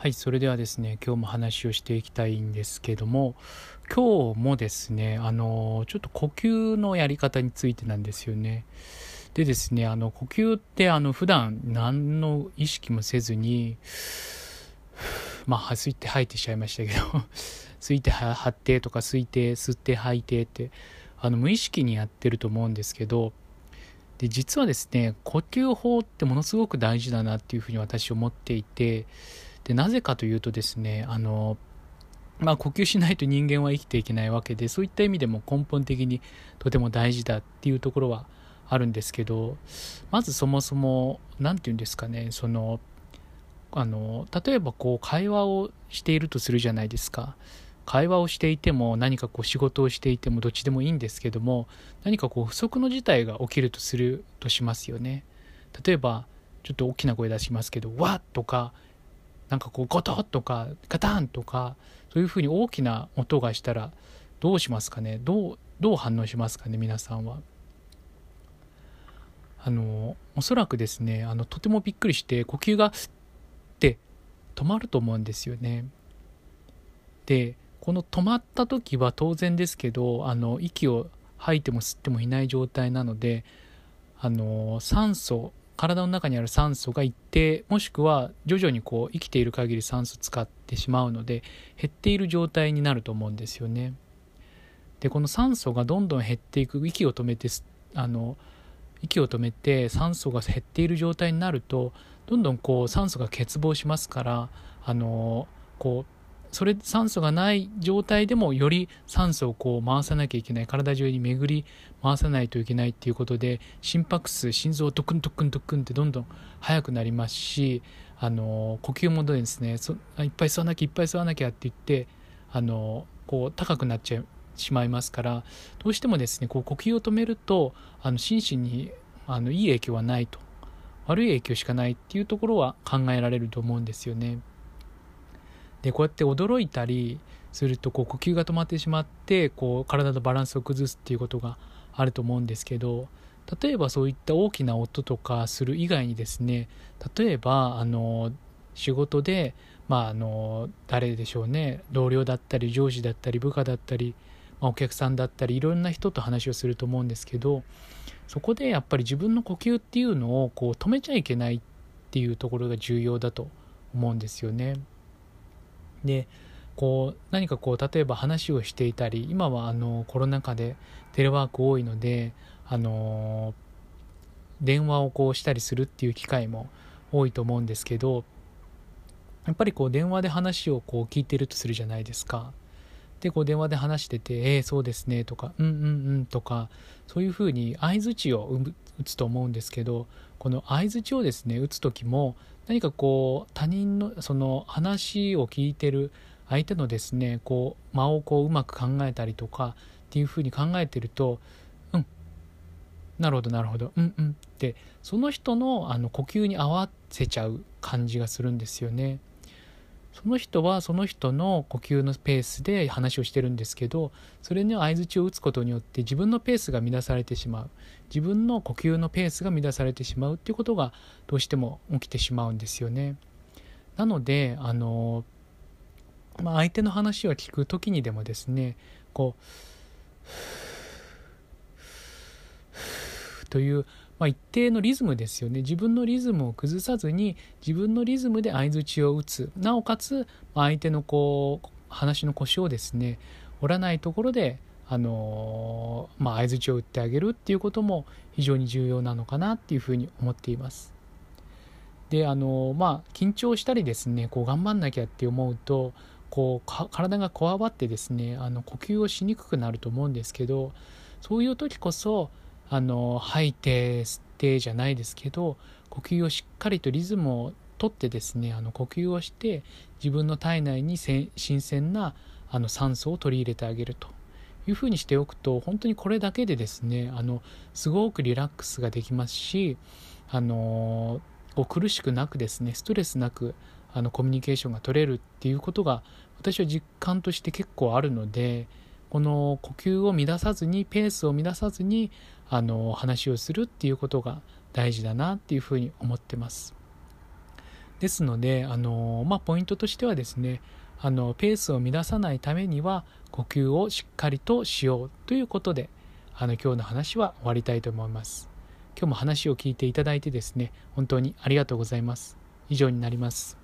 [0.00, 3.34] はいそれではですね今日も話をしていきたいんですけども
[3.94, 8.64] 今日もですねあのちょっと呼吸のやり方についてなんですよね。
[9.34, 13.76] でですねあの呼吸ってあの普段何の意識もせずに
[15.44, 17.26] まあ吸って吐いてしちゃいましたけど
[17.78, 20.70] 吸いて吐ってとか吸いて吸って吐いてって
[21.18, 23.34] あの無意識にやってると思うんですけど
[24.16, 29.04] で実はですね呼吸法ってものすごく大事だなっていうふうに私思っていて
[29.70, 31.56] でなぜかというとですねあの
[32.40, 36.22] まあ、呼吸しないと人間は生きていけないわけでそういった意味でも根本的に
[36.58, 38.24] とても大事だっていうところは
[38.66, 39.58] あるんですけど
[40.10, 42.80] まずそもそも何て言うんですかねその
[43.72, 47.36] あの例えばこう会話をしているとするじゃないですか
[47.84, 51.68] 会話をしていても何かこう仕事をしていてもどっちでもいいんですけども
[52.04, 55.24] 何かこう不測の事態が起きるとするとしますよね
[55.84, 56.26] 例えば
[56.62, 58.72] ちょっと大きな声出しますけど「わっ!」とか
[59.50, 61.76] なんかこうゴトッとかガタンとか
[62.12, 63.90] そういうふうに大きな音がしたら
[64.40, 65.20] どうしますかね？
[65.22, 66.78] どうどう反応しますかね？
[66.78, 67.40] 皆さんは。
[69.62, 72.92] あのおそらくですねあのとてもびっくりして呼吸がっ
[73.78, 73.98] て
[74.54, 75.84] 止まると思うんですよね。
[77.26, 83.44] でこの止まった時は当然ですけどあの息を吐いても吸ってもいない状態なので
[84.18, 91.42] あの酸素体の中にある酸素が一定もしくは徐々にこう生きている限り酸素使ってしまうので
[91.80, 93.94] 減っている状態になると思うんですよね。
[95.00, 97.48] でこの酸素がどんどん減っていく息を止めて
[97.94, 98.36] あの
[99.00, 101.94] 息を止めて酸素が減っている状態になると
[102.26, 104.48] どんどんこう酸素が欠乏しますから
[104.84, 106.19] あのこう
[106.52, 111.64] それ酸素がない状態でもより酸素をこう回さなきゃいけない体中に巡り
[112.02, 116.26] 回さないといけないっていうことで心拍数心臓ドクンドクンドクンってどんどん
[116.60, 117.82] 速くなりますし
[118.18, 122.08] あの呼吸もですねそいっぱい吸わなきゃいっぱい吸わなきゃって言って
[122.52, 124.22] あのこう高くなっちゃ
[124.56, 125.44] しまいますから
[125.78, 128.90] どうしてもですねこう呼吸を止めるとあの心身に
[129.26, 130.38] あのいい影響はないと
[131.06, 134.38] 悪い影響しかないっていうところは考えられると思うんですよね。
[135.82, 137.18] でこうやって驚いたり
[137.52, 141.56] するとこう呼吸が止まってしまってこう体のバランスを崩すっていうことが
[141.92, 143.08] あると思うんですけど
[143.60, 146.68] 例えばそういった大きな音とかする以外にですね
[147.16, 148.32] 例えばあの
[148.74, 149.54] 仕事で、
[149.88, 154.14] まあ、あの誰でしょうね同僚だったり上司だったり部下だったり、
[154.60, 157.64] まあ、お客さんだったりいろんな人と話をすると思うんですけど
[158.28, 161.60] そこでやっぱり自分の呼吸っていうのをこう止めちゃいけないっ
[162.12, 163.48] ていうところが重要だと
[163.92, 164.74] 思うんですよね。
[166.04, 166.26] で
[166.76, 170.76] こう何かこう例えば話をしていたり今はあのコロナ禍で
[171.12, 172.32] テレワーク多いので
[172.66, 173.54] あの
[174.60, 176.68] 電話をこうしたりするっていう機会も
[177.12, 178.24] 多いと思うんですけど
[179.46, 182.52] やっぱりこう電話で話をこう聞いてるとするじゃないですか。
[183.20, 186.70] でこう電話で話してて「えー、そうですね」とか「うんうんうん」とか
[187.06, 188.58] そういうふうに相づちを
[188.98, 190.06] 打つと思うんですけど
[190.40, 192.34] この相づちをですね打つ時も
[192.66, 196.10] 何かこう他人のその話を聞いてる
[196.48, 201.38] 相手のですねこう間をこううまく考えたりとかっていうふうに考えてると
[201.92, 202.06] うん
[203.18, 209.18] なるほどなるほどうんうんってその人のあの呼吸に合わせちゃう感じがするんですよね。
[210.12, 214.12] その人はその人の呼吸のペースで話をしてるんですけど
[214.42, 217.70] それに相づちを打つことによって自分のペースが乱されてしまう
[218.08, 220.92] 自分の呼吸のペースが乱されてしまうっていうことが
[221.26, 223.16] どうしても起きてしまうんですよね。
[223.96, 225.24] なのであの、
[226.42, 228.76] まあ、相手の話を聞く時にでもですね
[229.12, 229.42] こう
[233.50, 233.84] という
[234.20, 243.18] まあ、一定のリズムですよね自分のリズムを崩さずに自分のリズムで相づちを打つなおかつ相手のこう話の腰をですね
[243.62, 244.58] 折らないところで
[244.92, 250.92] あのまあ、相づちを打ってあげるっていうことも非常に重要なのかなっていうふうに思っています。
[252.08, 255.92] であのまあ緊張したりですねこう頑張んなきゃって思うと
[256.28, 260.72] こう体がこわばってですねあの呼吸をしにくくなると思うんですけど
[261.20, 262.30] そういう時こそ
[262.70, 265.56] あの吐いて吸ってじゃないですけど
[265.90, 269.62] 呼吸をしっかりとリズムをとってですねあの呼吸をして
[269.98, 271.30] 自分の体内に新
[271.60, 272.14] 鮮な
[272.48, 274.08] あの酸素を取り入れてあげると
[274.68, 277.42] いうふうにしておくと本当にこれだけでですねあの
[277.74, 279.76] すごくリラックスができますし
[280.30, 281.20] あの
[281.56, 283.54] こう苦しくなくですねストレスなく
[283.92, 286.02] あのコミュニケーションが取れるっていうことが
[286.38, 288.68] 私は実感として結構あるので
[289.10, 292.10] この呼吸を乱さずにペースを乱さずに
[292.48, 294.40] あの話をするっていうことが
[294.72, 296.74] 大事だなっていうふうに思ってます。
[297.98, 300.62] ですので、あのまあ、ポイントとしてはですね
[300.98, 305.90] あのペースを乱さないためには呼吸をしっかりとしようということで
[306.34, 308.48] あの今日の話は終わりたいと思います。
[308.96, 312.38] 今日も話を聞いていただいてですね本当にありがとうございます。
[312.68, 313.59] 以上になります。